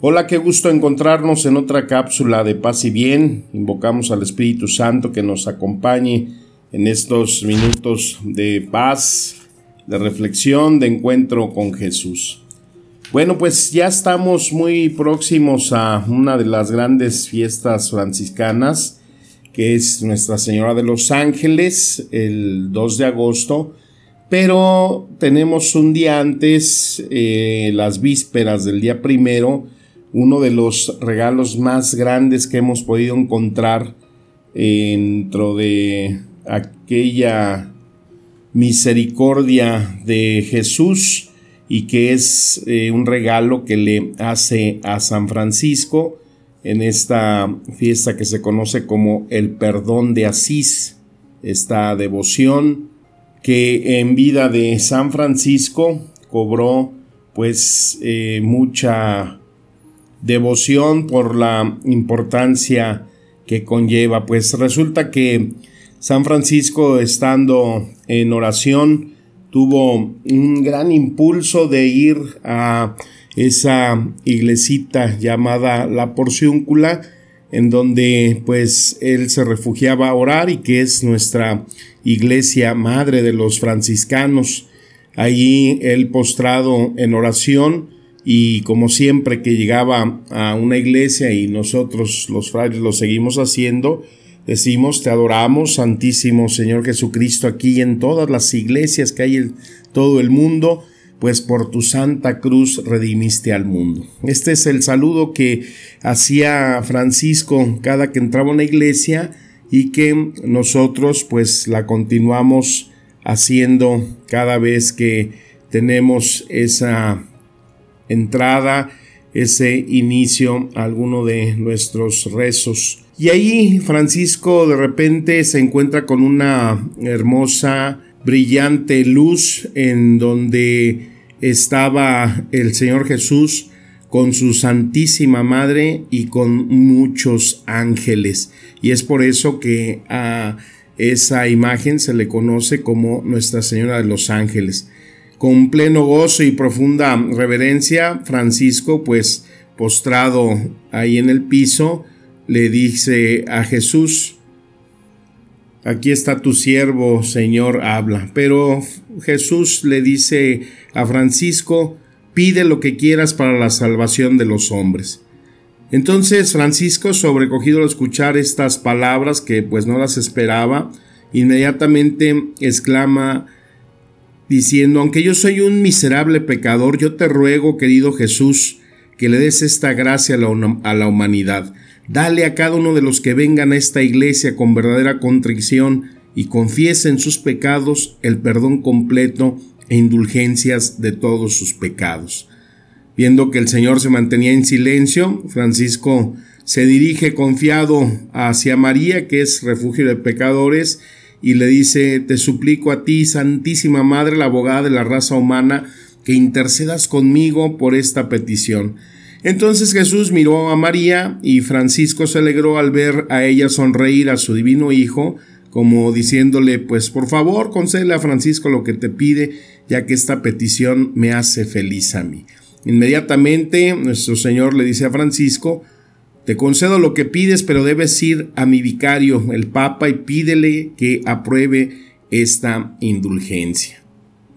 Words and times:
Hola, 0.00 0.28
qué 0.28 0.36
gusto 0.36 0.70
encontrarnos 0.70 1.44
en 1.44 1.56
otra 1.56 1.88
cápsula 1.88 2.44
de 2.44 2.54
paz 2.54 2.84
y 2.84 2.90
bien. 2.90 3.46
Invocamos 3.52 4.12
al 4.12 4.22
Espíritu 4.22 4.68
Santo 4.68 5.10
que 5.10 5.24
nos 5.24 5.48
acompañe 5.48 6.28
en 6.70 6.86
estos 6.86 7.42
minutos 7.42 8.20
de 8.22 8.68
paz, 8.70 9.48
de 9.88 9.98
reflexión, 9.98 10.78
de 10.78 10.86
encuentro 10.86 11.52
con 11.52 11.74
Jesús. 11.74 12.44
Bueno, 13.10 13.38
pues 13.38 13.72
ya 13.72 13.88
estamos 13.88 14.52
muy 14.52 14.88
próximos 14.88 15.72
a 15.72 16.04
una 16.06 16.38
de 16.38 16.46
las 16.46 16.70
grandes 16.70 17.28
fiestas 17.28 17.90
franciscanas, 17.90 19.00
que 19.52 19.74
es 19.74 20.00
Nuestra 20.04 20.38
Señora 20.38 20.74
de 20.74 20.84
los 20.84 21.10
Ángeles, 21.10 22.06
el 22.12 22.70
2 22.70 22.98
de 22.98 23.04
agosto. 23.04 23.74
Pero 24.28 25.08
tenemos 25.18 25.74
un 25.74 25.92
día 25.92 26.20
antes, 26.20 27.04
eh, 27.10 27.72
las 27.74 28.00
vísperas 28.00 28.64
del 28.64 28.80
día 28.80 29.02
primero, 29.02 29.66
uno 30.12 30.40
de 30.40 30.50
los 30.50 30.98
regalos 31.00 31.58
más 31.58 31.94
grandes 31.94 32.46
que 32.46 32.58
hemos 32.58 32.82
podido 32.82 33.14
encontrar 33.16 33.94
dentro 34.54 35.54
de 35.56 36.20
aquella 36.46 37.72
misericordia 38.52 40.00
de 40.04 40.46
Jesús 40.48 41.30
y 41.68 41.86
que 41.86 42.12
es 42.12 42.62
eh, 42.66 42.90
un 42.90 43.06
regalo 43.06 43.64
que 43.64 43.76
le 43.76 44.12
hace 44.18 44.80
a 44.82 45.00
San 45.00 45.28
Francisco 45.28 46.18
en 46.64 46.82
esta 46.82 47.54
fiesta 47.76 48.16
que 48.16 48.24
se 48.24 48.40
conoce 48.40 48.86
como 48.86 49.26
el 49.30 49.50
perdón 49.50 50.14
de 50.14 50.26
Asís, 50.26 50.98
esta 51.42 51.94
devoción 51.94 52.88
que 53.42 54.00
en 54.00 54.16
vida 54.16 54.48
de 54.48 54.78
San 54.78 55.12
Francisco 55.12 56.00
cobró 56.30 56.92
pues 57.34 57.98
eh, 58.02 58.40
mucha 58.42 59.37
devoción 60.22 61.06
por 61.06 61.34
la 61.34 61.78
importancia 61.84 63.06
que 63.46 63.64
conlleva. 63.64 64.26
Pues 64.26 64.52
resulta 64.54 65.10
que 65.10 65.50
San 65.98 66.24
Francisco 66.24 67.00
estando 67.00 67.88
en 68.06 68.32
oración 68.32 69.14
tuvo 69.50 70.14
un 70.24 70.62
gran 70.62 70.92
impulso 70.92 71.68
de 71.68 71.86
ir 71.86 72.18
a 72.44 72.96
esa 73.36 74.08
iglesita 74.24 75.18
llamada 75.18 75.86
la 75.86 76.14
Porciúncula 76.14 77.02
en 77.50 77.70
donde 77.70 78.42
pues 78.44 78.98
él 79.00 79.30
se 79.30 79.44
refugiaba 79.44 80.08
a 80.08 80.14
orar 80.14 80.50
y 80.50 80.58
que 80.58 80.80
es 80.80 81.02
nuestra 81.02 81.64
iglesia 82.04 82.74
madre 82.74 83.22
de 83.22 83.32
los 83.32 83.58
franciscanos. 83.58 84.68
Allí 85.16 85.78
él 85.82 86.08
postrado 86.08 86.92
en 86.96 87.14
oración 87.14 87.90
y 88.24 88.62
como 88.62 88.88
siempre 88.88 89.42
que 89.42 89.56
llegaba 89.56 90.20
a 90.30 90.54
una 90.54 90.76
iglesia 90.76 91.32
y 91.32 91.48
nosotros 91.48 92.28
los 92.30 92.50
frailes 92.50 92.80
lo 92.80 92.92
seguimos 92.92 93.38
haciendo, 93.38 94.04
decimos, 94.46 95.02
te 95.02 95.10
adoramos, 95.10 95.74
Santísimo 95.74 96.48
Señor 96.48 96.84
Jesucristo, 96.84 97.46
aquí 97.46 97.80
en 97.80 97.98
todas 97.98 98.28
las 98.28 98.52
iglesias 98.54 99.12
que 99.12 99.22
hay 99.22 99.36
en 99.36 99.54
todo 99.92 100.20
el 100.20 100.30
mundo, 100.30 100.84
pues 101.18 101.40
por 101.40 101.70
tu 101.70 101.82
santa 101.82 102.40
cruz 102.40 102.82
redimiste 102.84 103.52
al 103.52 103.64
mundo. 103.64 104.06
Este 104.22 104.52
es 104.52 104.66
el 104.66 104.82
saludo 104.82 105.32
que 105.32 105.66
hacía 106.02 106.80
Francisco 106.84 107.78
cada 107.82 108.12
que 108.12 108.20
entraba 108.20 108.50
a 108.50 108.54
una 108.54 108.64
iglesia 108.64 109.32
y 109.70 109.90
que 109.90 110.32
nosotros 110.44 111.24
pues 111.24 111.68
la 111.68 111.86
continuamos 111.86 112.90
haciendo 113.24 114.16
cada 114.28 114.58
vez 114.58 114.92
que 114.92 115.32
tenemos 115.70 116.46
esa 116.48 117.27
entrada, 118.08 118.90
ese 119.34 119.76
inicio 119.76 120.68
a 120.74 120.84
alguno 120.84 121.24
de 121.24 121.54
nuestros 121.56 122.30
rezos. 122.32 123.04
Y 123.18 123.28
ahí 123.30 123.80
Francisco 123.80 124.66
de 124.66 124.76
repente 124.76 125.44
se 125.44 125.58
encuentra 125.58 126.06
con 126.06 126.22
una 126.22 126.88
hermosa, 127.02 128.00
brillante 128.24 129.04
luz 129.04 129.68
en 129.74 130.18
donde 130.18 131.08
estaba 131.40 132.44
el 132.52 132.74
Señor 132.74 133.06
Jesús 133.06 133.70
con 134.08 134.32
su 134.32 134.54
Santísima 134.54 135.42
Madre 135.42 136.04
y 136.10 136.26
con 136.26 136.68
muchos 136.68 137.62
ángeles. 137.66 138.52
Y 138.80 138.90
es 138.90 139.02
por 139.02 139.22
eso 139.22 139.60
que 139.60 140.00
a 140.08 140.56
esa 140.96 141.48
imagen 141.48 142.00
se 142.00 142.14
le 142.14 142.26
conoce 142.26 142.82
como 142.82 143.22
Nuestra 143.24 143.62
Señora 143.62 143.98
de 143.98 144.04
los 144.04 144.30
Ángeles. 144.30 144.90
Con 145.38 145.70
pleno 145.70 146.04
gozo 146.04 146.42
y 146.42 146.50
profunda 146.50 147.16
reverencia, 147.16 148.20
Francisco, 148.24 149.04
pues 149.04 149.46
postrado 149.76 150.58
ahí 150.90 151.18
en 151.18 151.30
el 151.30 151.42
piso, 151.42 152.04
le 152.48 152.68
dice 152.68 153.44
a 153.46 153.62
Jesús, 153.62 154.36
aquí 155.84 156.10
está 156.10 156.42
tu 156.42 156.54
siervo, 156.54 157.22
Señor, 157.22 157.84
habla. 157.84 158.30
Pero 158.34 158.82
Jesús 159.22 159.84
le 159.84 160.02
dice 160.02 160.68
a 160.94 161.06
Francisco, 161.06 161.96
pide 162.34 162.64
lo 162.64 162.80
que 162.80 162.96
quieras 162.96 163.34
para 163.34 163.58
la 163.58 163.70
salvación 163.70 164.38
de 164.38 164.44
los 164.44 164.72
hombres. 164.72 165.22
Entonces 165.90 166.52
Francisco, 166.52 167.14
sobrecogido 167.14 167.78
al 167.78 167.86
escuchar 167.86 168.36
estas 168.36 168.78
palabras 168.78 169.40
que 169.40 169.62
pues 169.62 169.86
no 169.86 169.98
las 169.98 170.18
esperaba, 170.18 170.92
inmediatamente 171.32 172.44
exclama, 172.60 173.46
diciendo, 174.48 175.00
aunque 175.00 175.22
yo 175.22 175.34
soy 175.34 175.60
un 175.60 175.82
miserable 175.82 176.40
pecador, 176.40 176.98
yo 176.98 177.14
te 177.14 177.28
ruego, 177.28 177.76
querido 177.76 178.12
Jesús, 178.12 178.78
que 179.16 179.28
le 179.28 179.38
des 179.38 179.62
esta 179.62 179.92
gracia 179.92 180.36
a 180.36 180.38
la, 180.38 180.78
a 180.84 180.94
la 180.94 181.08
humanidad. 181.08 181.74
Dale 182.08 182.44
a 182.44 182.54
cada 182.54 182.76
uno 182.76 182.94
de 182.94 183.02
los 183.02 183.20
que 183.20 183.34
vengan 183.34 183.72
a 183.72 183.76
esta 183.76 184.02
iglesia 184.02 184.56
con 184.56 184.74
verdadera 184.74 185.18
contrición 185.18 186.10
y 186.34 186.46
confiesen 186.46 187.18
sus 187.18 187.38
pecados 187.38 188.16
el 188.22 188.38
perdón 188.38 188.80
completo 188.80 189.58
e 189.88 189.96
indulgencias 189.96 191.00
de 191.00 191.12
todos 191.12 191.56
sus 191.56 191.74
pecados. 191.74 192.48
Viendo 193.16 193.50
que 193.50 193.58
el 193.58 193.68
Señor 193.68 194.00
se 194.00 194.10
mantenía 194.10 194.52
en 194.52 194.64
silencio, 194.64 195.42
Francisco 195.48 196.36
se 196.64 196.86
dirige 196.86 197.34
confiado 197.34 198.10
hacia 198.32 198.76
María, 198.76 199.26
que 199.26 199.40
es 199.40 199.62
refugio 199.62 200.06
de 200.06 200.16
pecadores, 200.16 201.00
y 201.40 201.54
le 201.54 201.66
dice, 201.66 202.20
te 202.20 202.36
suplico 202.36 202.90
a 202.90 203.04
ti, 203.04 203.24
Santísima 203.24 204.02
Madre, 204.02 204.36
la 204.36 204.46
abogada 204.46 204.82
de 204.82 204.90
la 204.90 205.04
raza 205.04 205.34
humana, 205.34 205.84
que 206.24 206.32
intercedas 206.32 207.08
conmigo 207.08 207.78
por 207.78 207.94
esta 207.94 208.28
petición. 208.28 208.96
Entonces 209.44 209.92
Jesús 209.92 210.32
miró 210.32 210.68
a 210.68 210.76
María 210.76 211.38
y 211.42 211.60
Francisco 211.60 212.26
se 212.26 212.38
alegró 212.38 212.78
al 212.78 212.90
ver 212.90 213.26
a 213.30 213.44
ella 213.44 213.68
sonreír 213.68 214.30
a 214.30 214.36
su 214.36 214.54
divino 214.54 214.90
Hijo, 214.90 215.36
como 215.70 216.10
diciéndole, 216.12 216.78
pues 216.78 217.10
por 217.10 217.28
favor, 217.28 217.70
concédele 217.70 218.14
a 218.14 218.18
Francisco 218.18 218.68
lo 218.68 218.82
que 218.82 218.94
te 218.94 219.08
pide, 219.08 219.60
ya 219.88 220.06
que 220.06 220.14
esta 220.14 220.42
petición 220.42 221.12
me 221.14 221.32
hace 221.32 221.64
feliz 221.64 222.14
a 222.14 222.24
mí. 222.24 222.46
Inmediatamente 222.84 223.94
nuestro 223.94 224.34
Señor 224.34 224.74
le 224.74 224.84
dice 224.84 225.04
a 225.04 225.10
Francisco, 225.10 225.84
te 226.48 226.56
concedo 226.56 226.98
lo 226.98 227.12
que 227.12 227.26
pides, 227.26 227.62
pero 227.62 227.84
debes 227.84 228.22
ir 228.22 228.52
a 228.56 228.64
mi 228.64 228.80
vicario, 228.80 229.52
el 229.52 229.66
Papa, 229.66 230.08
y 230.08 230.14
pídele 230.14 230.92
que 230.96 231.20
apruebe 231.26 231.90
esta 232.30 232.96
indulgencia. 233.00 234.02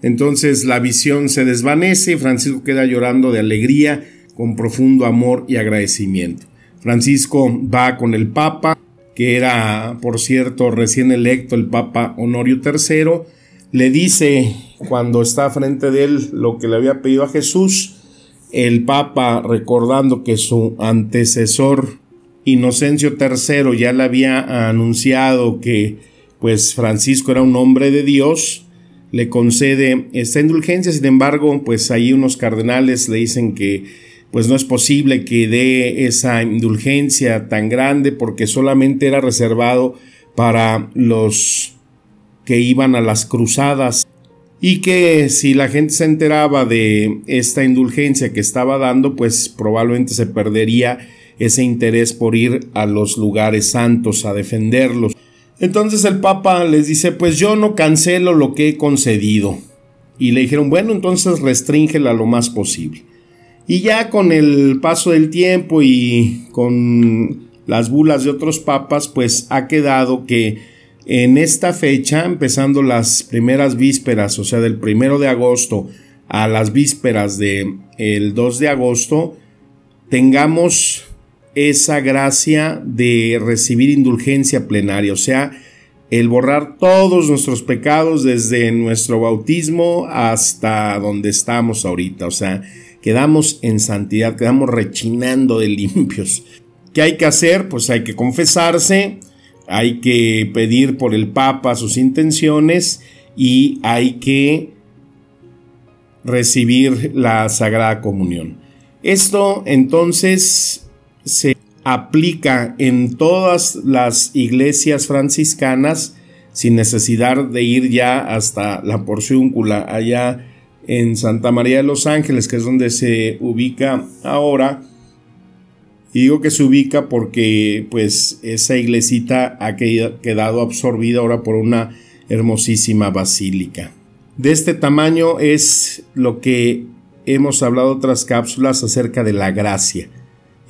Entonces 0.01 0.63
la 0.63 0.79
visión 0.79 1.27
se 1.27 1.43
desvanece 1.43 2.13
y 2.13 2.15
Francisco 2.15 2.63
queda 2.63 2.85
llorando 2.85 3.33
de 3.33 3.39
alegría, 3.39 4.05
con 4.35 4.55
profundo 4.55 5.05
amor 5.05 5.43
y 5.49 5.57
agradecimiento. 5.57 6.45
Francisco 6.79 7.59
va 7.69 7.97
con 7.97 8.13
el 8.13 8.29
Papa, 8.29 8.79
que 9.13 9.35
era, 9.35 9.97
por 10.01 10.17
cierto, 10.17 10.71
recién 10.71 11.11
electo 11.11 11.55
el 11.55 11.65
Papa 11.65 12.15
Honorio 12.17 12.61
III, 12.63 13.27
le 13.73 13.89
dice 13.89 14.55
cuando 14.77 15.21
está 15.21 15.49
frente 15.49 15.91
de 15.91 16.05
él 16.05 16.29
lo 16.31 16.57
que 16.57 16.69
le 16.69 16.77
había 16.77 17.01
pedido 17.01 17.23
a 17.23 17.27
Jesús, 17.27 18.00
el 18.51 18.83
Papa 18.85 19.41
recordando 19.41 20.23
que 20.23 20.37
su 20.37 20.75
antecesor 20.79 21.99
Inocencio 22.43 23.15
III 23.19 23.77
ya 23.77 23.93
le 23.93 24.03
había 24.03 24.69
anunciado 24.69 25.59
que 25.59 25.97
pues 26.39 26.73
Francisco 26.73 27.31
era 27.31 27.43
un 27.43 27.55
hombre 27.55 27.91
de 27.91 28.03
Dios, 28.03 28.65
le 29.11 29.29
concede 29.29 30.07
esta 30.13 30.39
indulgencia, 30.39 30.91
sin 30.91 31.05
embargo, 31.05 31.63
pues 31.63 31.91
ahí 31.91 32.13
unos 32.13 32.37
cardenales 32.37 33.09
le 33.09 33.17
dicen 33.17 33.53
que 33.53 33.85
pues 34.31 34.47
no 34.47 34.55
es 34.55 34.63
posible 34.63 35.25
que 35.25 35.47
dé 35.47 36.05
esa 36.05 36.41
indulgencia 36.41 37.49
tan 37.49 37.69
grande 37.69 38.11
porque 38.11 38.47
solamente 38.47 39.07
era 39.07 39.19
reservado 39.19 39.95
para 40.35 40.89
los 40.93 41.75
que 42.45 42.59
iban 42.59 42.95
a 42.95 43.01
las 43.01 43.25
cruzadas 43.25 44.07
y 44.61 44.81
que 44.81 45.27
si 45.29 45.55
la 45.55 45.67
gente 45.67 45.91
se 45.91 46.05
enteraba 46.05 46.65
de 46.65 47.21
esta 47.25 47.63
indulgencia 47.63 48.31
que 48.31 48.39
estaba 48.39 48.77
dando, 48.77 49.15
pues 49.15 49.49
probablemente 49.49 50.13
se 50.13 50.27
perdería 50.27 50.99
ese 51.39 51.63
interés 51.63 52.13
por 52.13 52.35
ir 52.35 52.67
a 52.75 52.85
los 52.85 53.17
lugares 53.17 53.71
santos 53.71 54.23
a 54.23 54.33
defenderlos. 54.33 55.13
Entonces 55.59 56.05
el 56.05 56.19
Papa 56.19 56.63
les 56.63 56.85
dice, 56.85 57.11
pues 57.11 57.39
yo 57.39 57.55
no 57.55 57.73
cancelo 57.73 58.33
lo 58.35 58.53
que 58.53 58.69
he 58.69 58.77
concedido. 58.77 59.57
Y 60.19 60.31
le 60.31 60.41
dijeron, 60.41 60.69
bueno, 60.69 60.91
entonces 60.91 61.39
restríngela 61.39 62.13
lo 62.13 62.27
más 62.27 62.51
posible. 62.51 63.03
Y 63.67 63.81
ya 63.81 64.11
con 64.11 64.31
el 64.31 64.79
paso 64.79 65.09
del 65.09 65.31
tiempo 65.31 65.81
y 65.81 66.45
con 66.51 67.49
las 67.65 67.89
bulas 67.89 68.23
de 68.23 68.29
otros 68.29 68.59
papas, 68.59 69.07
pues 69.07 69.47
ha 69.49 69.67
quedado 69.67 70.27
que 70.27 70.59
en 71.13 71.37
esta 71.37 71.73
fecha, 71.73 72.23
empezando 72.23 72.81
las 72.81 73.21
primeras 73.21 73.75
vísperas, 73.75 74.39
o 74.39 74.45
sea, 74.45 74.61
del 74.61 74.79
primero 74.79 75.19
de 75.19 75.27
agosto 75.27 75.89
a 76.29 76.47
las 76.47 76.71
vísperas 76.71 77.37
del 77.37 77.79
el 77.97 78.33
2 78.33 78.59
de 78.59 78.69
agosto, 78.69 79.35
tengamos 80.07 81.03
esa 81.53 81.99
gracia 81.99 82.81
de 82.85 83.41
recibir 83.43 83.89
indulgencia 83.89 84.69
plenaria, 84.69 85.11
o 85.11 85.17
sea, 85.17 85.51
el 86.11 86.29
borrar 86.29 86.77
todos 86.77 87.27
nuestros 87.27 87.61
pecados 87.61 88.23
desde 88.23 88.71
nuestro 88.71 89.19
bautismo 89.19 90.07
hasta 90.09 90.97
donde 90.97 91.29
estamos 91.29 91.83
ahorita, 91.83 92.25
o 92.25 92.31
sea, 92.31 92.61
quedamos 93.01 93.59
en 93.63 93.81
santidad, 93.81 94.37
quedamos 94.37 94.69
rechinando 94.69 95.59
de 95.59 95.67
limpios. 95.67 96.45
¿Qué 96.93 97.01
hay 97.01 97.17
que 97.17 97.25
hacer? 97.25 97.67
Pues 97.67 97.89
hay 97.89 98.05
que 98.05 98.15
confesarse, 98.15 99.19
hay 99.71 99.99
que 100.01 100.49
pedir 100.53 100.97
por 100.97 101.15
el 101.15 101.29
Papa 101.29 101.75
sus 101.75 101.97
intenciones 101.97 103.01
y 103.35 103.79
hay 103.83 104.13
que 104.13 104.73
recibir 106.23 107.11
la 107.15 107.49
Sagrada 107.49 108.01
Comunión. 108.01 108.57
Esto 109.01 109.63
entonces 109.65 110.87
se 111.23 111.55
aplica 111.83 112.75
en 112.77 113.15
todas 113.15 113.75
las 113.75 114.31
iglesias 114.35 115.07
franciscanas 115.07 116.15
sin 116.53 116.75
necesidad 116.75 117.43
de 117.43 117.63
ir 117.63 117.89
ya 117.89 118.19
hasta 118.19 118.83
la 118.83 119.05
porciúncula 119.05 119.85
allá 119.89 120.45
en 120.87 121.15
Santa 121.15 121.51
María 121.51 121.77
de 121.77 121.83
los 121.83 122.07
Ángeles, 122.07 122.47
que 122.47 122.57
es 122.57 122.65
donde 122.65 122.89
se 122.89 123.37
ubica 123.39 124.05
ahora. 124.23 124.81
Y 126.13 126.21
digo 126.21 126.41
que 126.41 126.51
se 126.51 126.63
ubica 126.63 127.07
porque 127.07 127.87
pues 127.89 128.39
esa 128.43 128.77
iglesita 128.77 129.57
ha 129.59 129.75
quedado 129.75 130.61
absorbida 130.61 131.19
ahora 131.19 131.43
por 131.43 131.55
una 131.55 131.97
hermosísima 132.29 133.09
basílica. 133.09 133.91
De 134.37 134.51
este 134.51 134.73
tamaño 134.73 135.39
es 135.39 136.03
lo 136.13 136.41
que 136.41 136.85
hemos 137.25 137.63
hablado 137.63 137.91
otras 137.91 138.25
cápsulas 138.25 138.83
acerca 138.83 139.23
de 139.23 139.33
la 139.33 139.51
gracia 139.51 140.09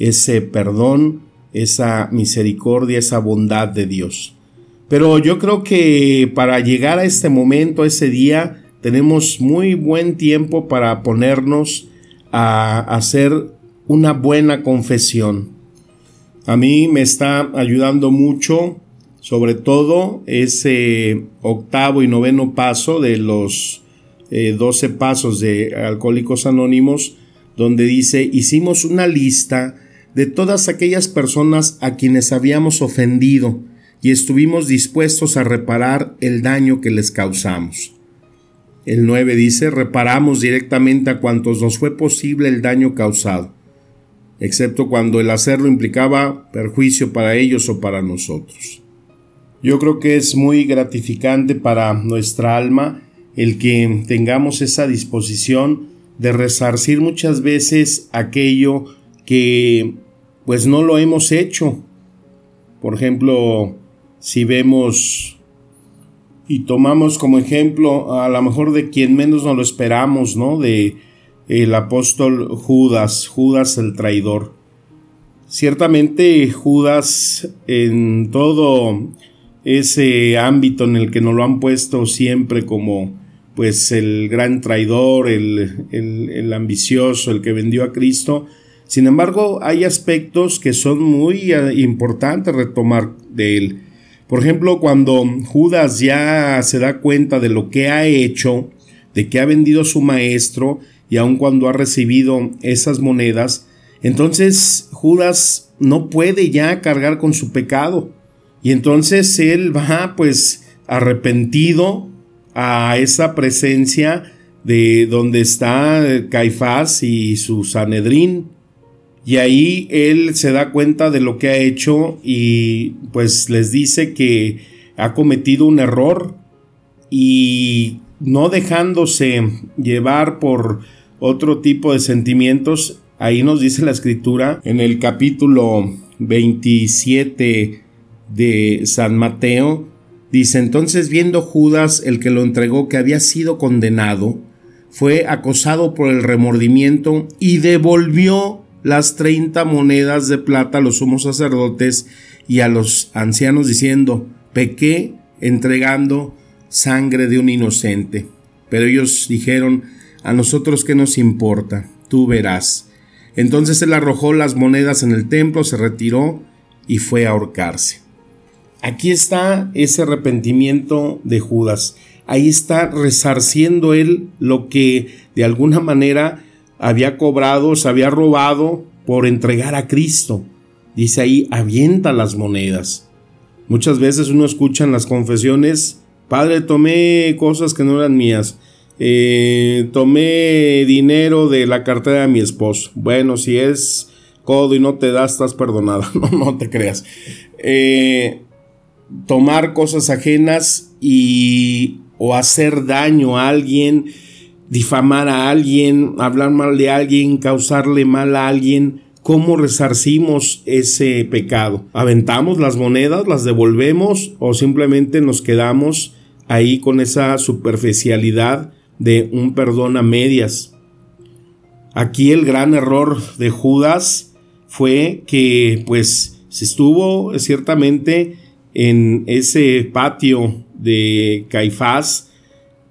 ese 0.02 0.42
perdón, 0.42 1.22
esa 1.54 2.10
misericordia, 2.12 2.98
esa 2.98 3.20
bondad 3.20 3.68
de 3.68 3.86
Dios. 3.86 4.36
Pero 4.88 5.20
yo 5.20 5.38
creo 5.38 5.64
que 5.64 6.32
para 6.34 6.60
llegar 6.60 7.00
a 7.00 7.06
este 7.06 7.30
momento, 7.30 7.84
a 7.84 7.88
ese 7.88 8.10
día, 8.10 8.64
tenemos 8.82 9.40
muy 9.40 9.76
buen 9.76 10.18
tiempo 10.18 10.68
para 10.68 11.04
ponernos 11.04 11.88
a 12.32 12.80
hacer 12.80 13.52
una 13.92 14.14
buena 14.14 14.64
confesión. 14.64 15.50
A 16.46 16.56
mí 16.56 16.88
me 16.88 17.02
está 17.02 17.52
ayudando 17.54 18.10
mucho, 18.10 18.80
sobre 19.20 19.54
todo 19.54 20.24
ese 20.28 21.26
octavo 21.42 22.02
y 22.02 22.08
noveno 22.08 22.56
paso 22.56 23.02
de 23.02 23.18
los 23.18 23.84
eh, 24.30 24.56
doce 24.58 24.88
pasos 24.88 25.42
de 25.42 25.76
Alcohólicos 25.76 26.46
Anónimos, 26.46 27.18
donde 27.58 27.84
dice, 27.84 28.24
hicimos 28.32 28.86
una 28.86 29.08
lista 29.08 29.76
de 30.16 30.26
todas 30.26 30.70
aquellas 30.70 31.10
personas 31.10 31.78
a 31.82 31.98
quienes 31.98 32.32
habíamos 32.32 32.82
ofendido 32.82 33.60
y 34.02 34.12
estuvimos 34.12 34.70
dispuestos 34.70 35.36
a 35.36 35.44
reparar 35.44 36.16
el 36.22 36.42
daño 36.42 36.80
que 36.80 36.92
les 36.92 37.12
causamos. 37.12 37.94
El 38.86 39.06
9 39.06 39.36
dice, 39.36 39.70
reparamos 39.70 40.40
directamente 40.40 41.10
a 41.10 41.20
cuantos 41.20 41.62
nos 41.62 41.78
fue 41.78 41.98
posible 41.98 42.48
el 42.48 42.62
daño 42.62 42.96
causado, 42.96 43.54
excepto 44.42 44.90
cuando 44.90 45.22
el 45.22 45.30
hacerlo 45.30 45.68
implicaba 45.68 46.52
perjuicio 46.52 47.14
para 47.14 47.36
ellos 47.36 47.70
o 47.70 47.80
para 47.80 48.02
nosotros. 48.02 48.82
Yo 49.64 49.78
creo 49.78 50.00
que 50.00 50.18
es 50.18 50.36
muy 50.36 50.66
gratificante 50.66 51.54
para 51.54 51.94
nuestra 51.94 52.58
alma 52.58 53.04
el 53.36 53.60
que 53.60 54.04
tengamos 54.08 54.62
esa 54.62 54.88
disposición 54.88 55.90
de 56.18 56.34
resarcir 56.34 57.00
muchas 57.00 57.42
veces 57.42 58.10
aquello 58.12 58.86
que 59.26 59.94
pues 60.46 60.66
no 60.66 60.82
lo 60.82 60.98
hemos 60.98 61.32
hecho. 61.32 61.84
Por 62.82 62.96
ejemplo, 62.96 63.76
si 64.20 64.44
vemos 64.44 65.38
y 66.48 66.62
tomamos 66.62 67.20
como 67.20 67.38
ejemplo 67.38 68.20
a 68.20 68.28
lo 68.28 68.42
mejor 68.42 68.74
de 68.74 68.90
quien 68.90 69.16
menos 69.16 69.44
nos 69.44 69.56
lo 69.56 69.62
esperamos, 69.62 70.36
¿no? 70.36 70.58
De 70.58 70.98
el 71.60 71.76
apóstol 71.76 72.48
Judas, 72.56 73.28
Judas 73.28 73.78
el 73.78 73.96
traidor. 73.96 74.54
Ciertamente 75.48 76.50
Judas 76.50 77.50
en 77.68 78.32
todo 78.32 79.10
ese 79.66 80.38
ámbito 80.38 80.86
en 80.86 80.96
el 80.96 81.12
que 81.12 81.20
nos 81.20 81.34
lo 81.34 81.44
han 81.44 81.60
puesto 81.60 82.06
siempre 82.06 82.66
como 82.66 83.20
pues 83.54 83.92
el 83.92 84.30
gran 84.30 84.62
traidor, 84.62 85.28
el, 85.28 85.88
el, 85.92 86.30
el 86.30 86.54
ambicioso, 86.54 87.32
el 87.32 87.42
que 87.42 87.52
vendió 87.52 87.84
a 87.84 87.92
Cristo, 87.92 88.48
sin 88.92 89.08
embargo, 89.08 89.60
hay 89.62 89.86
aspectos 89.86 90.60
que 90.60 90.74
son 90.74 91.02
muy 91.02 91.54
eh, 91.54 91.74
importantes 91.76 92.54
retomar 92.54 93.12
de 93.30 93.58
él. 93.58 93.82
Por 94.28 94.40
ejemplo, 94.40 94.82
cuando 94.82 95.26
Judas 95.46 96.00
ya 96.00 96.62
se 96.62 96.80
da 96.80 97.00
cuenta 97.00 97.40
de 97.40 97.48
lo 97.48 97.70
que 97.70 97.88
ha 97.88 98.06
hecho, 98.06 98.70
de 99.14 99.30
que 99.30 99.40
ha 99.40 99.46
vendido 99.46 99.82
a 99.82 99.86
su 99.86 100.02
maestro, 100.02 100.80
y 101.12 101.18
aun 101.18 101.36
cuando 101.36 101.68
ha 101.68 101.74
recibido 101.74 102.50
esas 102.62 103.00
monedas, 103.02 103.68
entonces 104.02 104.88
Judas 104.94 105.74
no 105.78 106.10
puede 106.10 106.52
ya 106.52 106.80
cargar 106.80 107.18
con 107.18 107.34
su 107.34 107.52
pecado. 107.52 108.14
Y 108.64 108.72
entonces 108.72 109.38
él 109.38 109.76
va 109.76 110.16
pues 110.16 110.70
arrepentido 110.88 112.08
a 112.56 112.98
esa 112.98 113.36
presencia 113.36 114.32
de 114.64 115.06
donde 115.06 115.42
está 115.42 116.02
Caifás 116.30 117.04
y 117.04 117.36
su 117.36 117.66
Sanedrín. 117.66 118.48
Y 119.26 119.36
ahí 119.36 119.90
él 119.92 120.34
se 120.36 120.54
da 120.54 120.72
cuenta 120.72 121.12
de 121.12 121.20
lo 121.20 121.38
que 121.38 121.50
ha 121.50 121.58
hecho 121.58 122.20
y 122.24 122.92
pues 123.12 123.50
les 123.50 123.74
dice 123.74 124.14
que 124.14 124.62
ha 124.96 125.14
cometido 125.14 125.66
un 125.66 125.80
error 125.80 126.36
y 127.10 128.00
no 128.22 128.48
dejándose 128.48 129.44
llevar 129.76 130.40
por 130.40 130.80
otro 131.24 131.60
tipo 131.60 131.94
de 131.94 132.00
sentimientos, 132.00 133.00
ahí 133.20 133.44
nos 133.44 133.62
dice 133.62 133.86
la 133.86 133.92
escritura 133.92 134.60
en 134.64 134.80
el 134.80 134.98
capítulo 134.98 135.96
27 136.18 137.84
de 138.34 138.82
San 138.86 139.16
Mateo, 139.18 139.88
dice 140.32 140.58
entonces 140.58 141.10
viendo 141.10 141.44
Judas 141.44 142.02
el 142.04 142.20
que 142.20 142.32
lo 142.32 142.42
entregó 142.42 142.90
que 142.90 142.98
había 142.98 143.20
sido 143.20 143.60
condenado, 143.60 144.40
fue 144.90 145.28
acosado 145.28 145.94
por 145.94 146.10
el 146.10 146.24
remordimiento 146.24 147.28
y 147.38 147.60
devolvió 147.60 148.64
las 148.82 149.16
treinta 149.16 149.64
monedas 149.64 150.28
de 150.28 150.40
plata 150.40 150.80
a 150.80 150.82
los 150.82 150.98
sumos 150.98 151.22
sacerdotes 151.22 152.08
y 152.48 152.62
a 152.62 152.68
los 152.68 153.12
ancianos 153.14 153.68
diciendo, 153.68 154.28
pequé 154.54 155.14
entregando 155.40 156.36
sangre 156.68 157.28
de 157.28 157.38
un 157.38 157.50
inocente. 157.50 158.26
Pero 158.70 158.86
ellos 158.88 159.28
dijeron, 159.30 159.84
a 160.24 160.34
nosotros 160.34 160.84
qué 160.84 160.96
nos 160.96 161.18
importa, 161.18 161.90
tú 162.08 162.28
verás. 162.28 162.90
Entonces 163.36 163.82
él 163.82 163.94
arrojó 163.94 164.34
las 164.34 164.56
monedas 164.56 165.04
en 165.04 165.12
el 165.12 165.30
templo, 165.30 165.64
se 165.64 165.78
retiró 165.78 166.42
y 166.88 166.98
fue 167.00 167.26
a 167.26 167.32
ahorcarse. 167.32 168.02
Aquí 168.82 169.12
está 169.12 169.72
ese 169.74 170.02
arrepentimiento 170.02 171.22
de 171.24 171.40
Judas. 171.40 171.96
Ahí 172.26 172.50
está 172.50 172.88
resarciendo 172.88 173.94
él 173.94 174.30
lo 174.40 174.70
que 174.70 175.16
de 175.36 175.44
alguna 175.44 175.80
manera 175.80 176.44
había 176.80 177.18
cobrado, 177.18 177.76
se 177.76 177.88
había 177.88 178.10
robado 178.10 178.84
por 179.06 179.28
entregar 179.28 179.76
a 179.76 179.88
Cristo. 179.88 180.44
Dice 180.96 181.22
ahí, 181.22 181.48
avienta 181.52 182.12
las 182.12 182.36
monedas. 182.36 183.08
Muchas 183.68 184.00
veces 184.00 184.30
uno 184.30 184.46
escucha 184.46 184.84
en 184.84 184.92
las 184.92 185.06
confesiones, 185.06 186.02
Padre, 186.28 186.62
tomé 186.62 187.36
cosas 187.38 187.74
que 187.74 187.84
no 187.84 188.00
eran 188.00 188.18
mías. 188.18 188.58
Eh, 189.04 189.90
tomé 189.94 190.86
dinero 190.86 191.50
de 191.50 191.66
la 191.66 191.84
cartera 191.84 192.22
de 192.22 192.28
mi 192.28 192.40
esposo. 192.40 192.92
Bueno, 192.94 193.36
si 193.36 193.58
es 193.58 194.12
codo 194.44 194.76
y 194.76 194.80
no 194.80 195.00
te 195.00 195.12
da, 195.12 195.26
estás 195.26 195.56
perdonada. 195.56 196.08
No, 196.14 196.30
no 196.30 196.58
te 196.60 196.70
creas. 196.70 197.04
Eh, 197.58 198.44
tomar 199.26 199.74
cosas 199.74 200.12
ajenas 200.12 200.94
y 201.02 202.02
o 202.20 202.36
hacer 202.36 202.86
daño 202.86 203.40
a 203.40 203.50
alguien, 203.50 204.06
difamar 204.70 205.30
a 205.30 205.50
alguien, 205.50 206.14
hablar 206.20 206.52
mal 206.52 206.78
de 206.78 206.92
alguien, 206.92 207.38
causarle 207.38 208.06
mal 208.06 208.36
a 208.36 208.48
alguien. 208.48 209.02
¿Cómo 209.24 209.58
resarcimos 209.58 210.62
ese 210.68 211.26
pecado? 211.26 211.86
¿Aventamos 211.94 212.60
las 212.60 212.78
monedas, 212.78 213.28
las 213.28 213.46
devolvemos 213.46 214.34
o 214.38 214.54
simplemente 214.54 215.22
nos 215.22 215.42
quedamos 215.42 216.14
ahí 216.48 216.80
con 216.80 217.00
esa 217.00 217.40
superficialidad 217.40 218.74
de 219.02 219.30
un 219.32 219.56
perdón 219.56 219.98
a 219.98 220.04
medias? 220.04 220.76
Aquí 221.94 222.32
el 222.32 222.46
gran 222.46 222.74
error 222.76 223.20
de 223.38 223.50
Judas 223.50 224.34
fue 224.68 225.24
que 225.26 225.84
pues 225.88 226.44
se 226.50 226.66
estuvo 226.66 227.38
ciertamente 227.40 228.38
en 228.74 229.24
ese 229.28 229.90
patio 229.92 230.64
de 230.76 231.48
Caifás, 231.50 232.32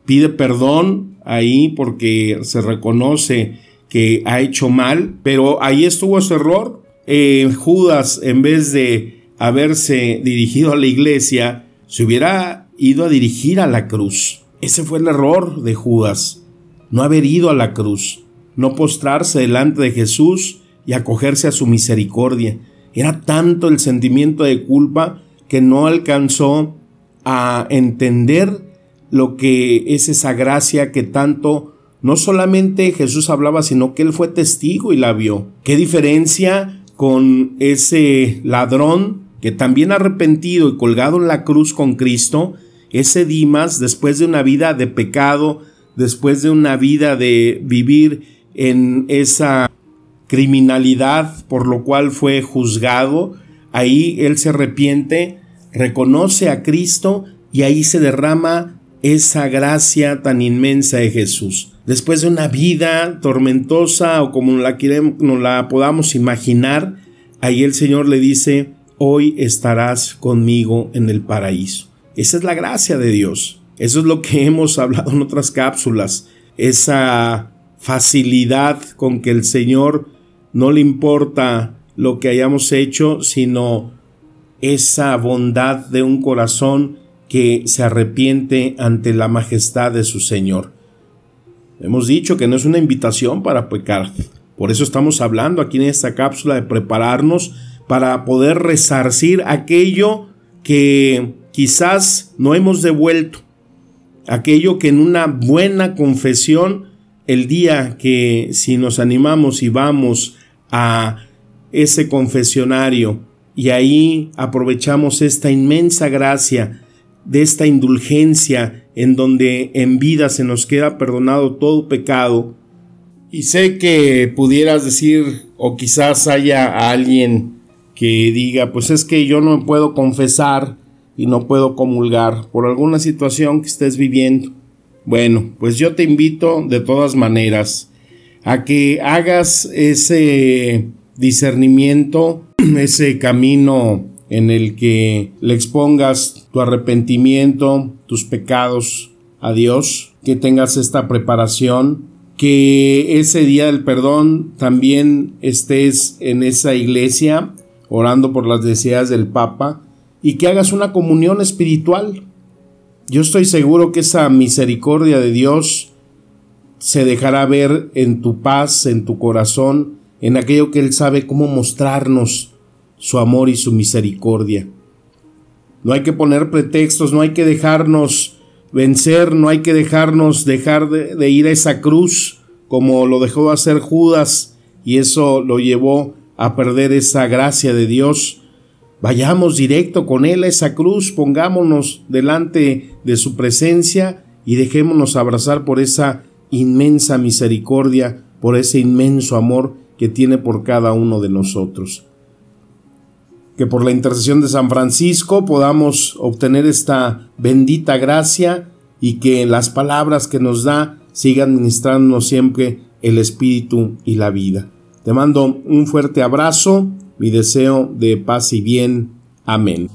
pide 0.05 0.29
perdón 0.29 1.17
ahí 1.25 1.69
porque 1.69 2.41
se 2.43 2.61
reconoce 2.61 3.59
que 3.89 4.23
ha 4.25 4.41
hecho 4.41 4.69
mal, 4.69 5.15
pero 5.23 5.63
ahí 5.63 5.85
estuvo 5.85 6.19
ese 6.19 6.35
error. 6.35 6.83
Eh, 7.07 7.51
Judas, 7.57 8.21
en 8.23 8.43
vez 8.43 8.73
de 8.73 9.23
haberse 9.39 10.21
dirigido 10.23 10.73
a 10.73 10.77
la 10.77 10.87
iglesia, 10.87 11.67
se 11.87 12.05
hubiera 12.05 12.69
ido 12.77 13.05
a 13.05 13.09
dirigir 13.09 13.61
a 13.61 13.67
la 13.67 13.89
cruz. 13.89 14.40
Ese 14.61 14.85
fue 14.85 14.99
el 14.99 15.09
error 15.09 15.63
de 15.63 15.75
Judas, 15.75 16.43
no 16.91 17.03
haber 17.03 17.25
ido 17.25 17.51
a 17.51 17.55
la 17.55 17.73
cruz, 17.73 18.25
no 18.57 18.75
postrarse 18.75 19.41
delante 19.41 19.81
de 19.81 19.93
Jesús 19.93 20.61
y 20.85 20.93
acogerse 20.93 21.49
a 21.49 21.53
su 21.53 21.67
misericordia. 21.67 22.59
Era 22.93 23.21
tanto 23.21 23.69
el 23.69 23.79
sentimiento 23.79 24.45
de 24.45 24.65
culpa 24.65 25.23
que 25.49 25.61
no 25.61 25.87
alcanzó 25.87 26.77
a 27.25 27.67
entender 27.71 28.71
lo 29.11 29.37
que 29.37 29.95
es 29.95 30.09
esa 30.09 30.33
gracia 30.35 30.93
que 30.93 31.03
tanto 31.03 31.75
no 32.03 32.17
solamente 32.17 32.93
Jesús 32.93 33.29
hablaba, 33.31 33.63
sino 33.63 33.95
que 33.95 34.03
él 34.03 34.13
fue 34.13 34.29
testigo 34.29 34.93
y 34.93 34.97
la 34.97 35.13
vio. 35.13 35.49
¿Qué 35.65 35.77
diferencia 35.77 36.83
con 36.97 37.57
ese 37.61 38.41
ladrón 38.45 39.23
que 39.41 39.53
también 39.53 39.93
arrepentido 39.93 40.69
y 40.69 40.77
colgado 40.77 41.17
en 41.17 41.29
la 41.29 41.45
cruz 41.45 41.73
con 41.73 41.95
Cristo, 41.95 42.55
ese 42.91 43.25
Dimas, 43.25 43.79
después 43.79 44.19
de 44.19 44.25
una 44.25 44.43
vida 44.43 44.75
de 44.75 44.87
pecado, 44.87 45.63
después 45.97 46.43
de 46.43 46.51
una 46.51 46.77
vida 46.77 47.17
de 47.17 47.61
vivir 47.63 48.41
en 48.55 49.07
esa 49.09 49.71
criminalidad 50.27 51.45
por 51.47 51.67
lo 51.67 51.85
cual 51.85 52.11
fue 52.11 52.43
juzgado, 52.43 53.35
ahí 53.73 54.17
él 54.21 54.39
se 54.39 54.51
arrepiente 54.51 55.41
reconoce 55.73 56.49
a 56.49 56.63
Cristo 56.63 57.25
y 57.53 57.63
ahí 57.63 57.85
se 57.85 58.01
derrama 58.01 58.81
esa 59.03 59.49
gracia 59.49 60.23
tan 60.23 60.43
inmensa 60.43 60.99
de 60.99 61.11
Jesús. 61.11 61.73
Después 61.87 62.21
de 62.21 62.29
una 62.29 62.49
vida 62.49 63.19
tormentosa 63.21 64.23
o 64.23 64.31
como 64.31 64.53
nos 64.53 65.41
la 65.41 65.69
podamos 65.69 66.15
imaginar, 66.15 66.97
ahí 67.41 67.65
el 67.65 67.75
Señor 67.75 68.09
le 68.09 68.21
dice, 68.21 68.71
hoy 68.99 69.35
estarás 69.39 70.15
conmigo 70.15 70.91
en 70.93 71.09
el 71.09 71.23
paraíso. 71.23 71.90
Esa 72.17 72.37
es 72.37 72.45
la 72.45 72.55
gracia 72.55 72.99
de 72.99 73.11
Dios. 73.11 73.63
Eso 73.79 74.01
es 74.01 74.05
lo 74.05 74.23
que 74.23 74.45
hemos 74.47 74.79
hablado 74.79 75.11
en 75.11 75.23
otras 75.23 75.51
cápsulas. 75.51 76.29
Esa 76.57 77.53
facilidad 77.79 78.83
con 78.97 79.23
que 79.23 79.31
el 79.31 79.45
Señor 79.45 80.09
no 80.53 80.71
le 80.71 80.81
importa 80.81 81.79
lo 81.97 82.21
que 82.21 82.29
hayamos 82.29 82.73
hecho, 82.73 83.23
sino 83.23 83.93
esa 84.61 85.17
bondad 85.17 85.87
de 85.87 86.03
un 86.03 86.21
corazón 86.21 86.99
que 87.29 87.63
se 87.67 87.83
arrepiente 87.83 88.75
ante 88.79 89.15
la 89.15 89.29
majestad 89.29 89.93
de 89.93 90.05
su 90.05 90.21
Señor. 90.21 90.73
Hemos 91.81 92.07
dicho 92.07 92.37
que 92.37 92.49
no 92.49 92.57
es 92.57 92.67
una 92.67 92.79
invitación 92.79 93.43
para 93.43 93.69
pecar. 93.71 94.13
Por 94.59 94.71
eso 94.71 94.85
estamos 94.85 95.23
hablando 95.23 95.63
aquí 95.63 95.79
en 95.79 95.85
esta 95.85 96.15
cápsula 96.15 96.57
de 96.57 96.63
prepararnos 96.63 97.55
para 97.89 98.25
poder 98.27 98.59
resarcir 98.59 99.43
aquello 99.47 100.29
que 100.63 101.40
quizás 101.53 102.35
no 102.39 102.55
hemos 102.55 102.83
devuelto, 102.83 103.41
aquello 104.27 104.79
que 104.79 104.89
en 104.89 105.01
una 105.01 105.27
buena 105.27 105.95
confesión, 105.95 106.87
el 107.27 107.47
día 107.47 107.97
que 107.99 108.51
si 108.53 108.77
nos 108.77 108.99
animamos 108.99 109.63
y 109.63 109.69
vamos 109.69 110.37
a 110.71 111.19
ese 111.73 112.09
confesionario, 112.09 113.21
y 113.55 113.71
ahí 113.71 114.31
aprovechamos 114.37 115.23
esta 115.23 115.51
inmensa 115.51 116.09
gracia 116.09 116.83
de 117.25 117.43
esta 117.43 117.67
indulgencia 117.67 118.87
en 118.95 119.17
donde 119.17 119.71
en 119.75 119.99
vida 119.99 120.29
se 120.29 120.45
nos 120.45 120.67
queda 120.67 120.99
perdonado 120.99 121.57
todo 121.57 121.89
pecado. 121.89 122.55
Y 123.31 123.43
sé 123.45 123.79
que 123.79 124.33
pudieras 124.35 124.85
decir, 124.85 125.47
o 125.57 125.77
quizás 125.77 126.27
haya 126.27 126.91
alguien 126.91 127.61
que 127.95 128.33
diga, 128.33 128.73
pues 128.73 128.91
es 128.91 129.05
que 129.05 129.27
yo 129.27 129.41
no 129.41 129.67
puedo 129.67 129.95
confesar 129.95 130.77
y 131.17 131.27
no 131.27 131.47
puedo 131.47 131.77
comulgar 131.77 132.49
por 132.51 132.67
alguna 132.67 132.99
situación 132.99 133.63
que 133.63 133.69
estés 133.69 133.97
viviendo. 133.97 134.53
Bueno, 135.05 135.51
pues 135.59 135.79
yo 135.79 135.95
te 135.95 136.03
invito 136.03 136.65
de 136.67 136.81
todas 136.81 137.15
maneras 137.15 137.91
a 138.45 138.65
que 138.65 139.01
hagas 139.03 139.67
ese 139.67 140.89
discernimiento 141.17 142.45
ese 142.79 143.19
camino 143.19 144.05
en 144.29 144.51
el 144.51 144.77
que 144.77 145.33
le 145.41 145.55
expongas 145.55 146.49
tu 146.53 146.61
arrepentimiento, 146.61 147.93
tus 148.07 148.25
pecados 148.25 149.11
a 149.41 149.53
Dios, 149.53 150.15
que 150.25 150.37
tengas 150.37 150.77
esta 150.77 151.09
preparación, 151.09 152.05
que 152.37 153.19
ese 153.19 153.45
día 153.45 153.67
del 153.67 153.85
perdón 153.85 154.53
también 154.57 155.35
estés 155.43 156.17
en 156.21 156.43
esa 156.43 156.75
iglesia 156.75 157.55
orando 157.89 158.33
por 158.33 158.47
las 158.47 158.63
deseas 158.63 159.09
del 159.09 159.27
Papa 159.27 159.83
y 160.23 160.35
que 160.35 160.49
hagas 160.49 160.73
una 160.73 160.93
comunión 160.93 161.41
espiritual. 161.41 162.25
Yo 163.09 163.21
estoy 163.23 163.45
seguro 163.45 163.93
que 163.93 164.01
esa 164.01 164.29
misericordia 164.29 165.19
de 165.19 165.33
Dios 165.33 165.93
se 166.79 167.05
dejará 167.05 167.45
ver 167.47 167.91
en 167.95 168.23
tu 168.23 168.41
paz, 168.41 168.87
en 168.87 169.05
tu 169.05 169.19
corazón, 169.19 169.99
en 170.21 170.37
aquello 170.37 170.71
que 170.71 170.81
Él 170.81 170.93
sabe 170.93 171.27
cómo 171.27 171.47
mostrarnos 171.47 172.55
su 172.97 173.19
amor 173.19 173.49
y 173.49 173.57
su 173.57 173.73
misericordia. 173.73 174.69
No 175.83 175.93
hay 175.93 176.03
que 176.03 176.13
poner 176.13 176.51
pretextos, 176.51 177.13
no 177.13 177.23
hay 177.23 177.31
que 177.31 177.45
dejarnos 177.45 178.39
vencer, 178.73 179.35
no 179.35 179.49
hay 179.49 179.61
que 179.61 179.75
dejarnos 179.75 180.45
dejar 180.45 180.89
de, 180.91 181.31
ir 181.31 181.47
a 181.47 181.51
esa 181.51 181.81
cruz 181.81 182.41
como 182.69 183.07
lo 183.07 183.19
dejó 183.19 183.51
hacer 183.51 183.81
Judas 183.81 184.59
y 184.85 184.99
eso 184.99 185.43
lo 185.43 185.59
llevó 185.59 186.15
a 186.37 186.55
perder 186.55 186.93
esa 186.93 187.27
gracia 187.27 187.75
de 187.75 187.87
Dios. 187.87 188.43
Vayamos 189.03 189.57
directo 189.57 190.07
con 190.07 190.25
Él 190.25 190.45
a 190.45 190.49
esa 190.49 190.75
cruz, 190.75 191.11
pongámonos 191.13 192.05
delante 192.09 192.95
de 193.05 193.17
su 193.17 193.35
presencia 193.35 194.25
y 194.45 194.57
dejémonos 194.57 195.17
abrazar 195.17 195.65
por 195.65 195.81
esa 195.81 196.25
inmensa 196.51 197.17
misericordia, 197.17 198.25
por 198.41 198.57
ese 198.57 198.79
inmenso 198.79 199.37
amor 199.37 199.75
que 199.97 200.09
tiene 200.09 200.39
por 200.39 200.65
cada 200.65 200.93
uno 200.93 201.21
de 201.21 201.31
nosotros. 201.31 202.07
Que 203.57 203.67
por 203.67 203.85
la 203.85 203.91
intercesión 203.91 204.41
de 204.41 204.49
San 204.49 204.69
Francisco 204.69 205.45
podamos 205.45 206.17
obtener 206.19 206.67
esta 206.67 207.31
bendita 207.39 207.97
gracia 207.97 208.71
y 209.01 209.15
que 209.15 209.47
las 209.47 209.71
palabras 209.71 210.29
que 210.29 210.41
nos 210.41 210.65
da 210.65 210.99
sigan 211.13 211.55
ministrándonos 211.55 212.29
siempre 212.29 212.81
el 213.03 213.19
espíritu 213.19 213.97
y 214.05 214.17
la 214.17 214.31
vida. 214.31 214.71
Te 215.05 215.13
mando 215.13 215.45
un 215.45 215.87
fuerte 215.87 216.23
abrazo, 216.23 216.89
mi 217.21 217.29
deseo 217.29 217.87
de 217.95 218.17
paz 218.17 218.55
y 218.55 218.63
bien. 218.63 219.11
Amén. 219.45 219.91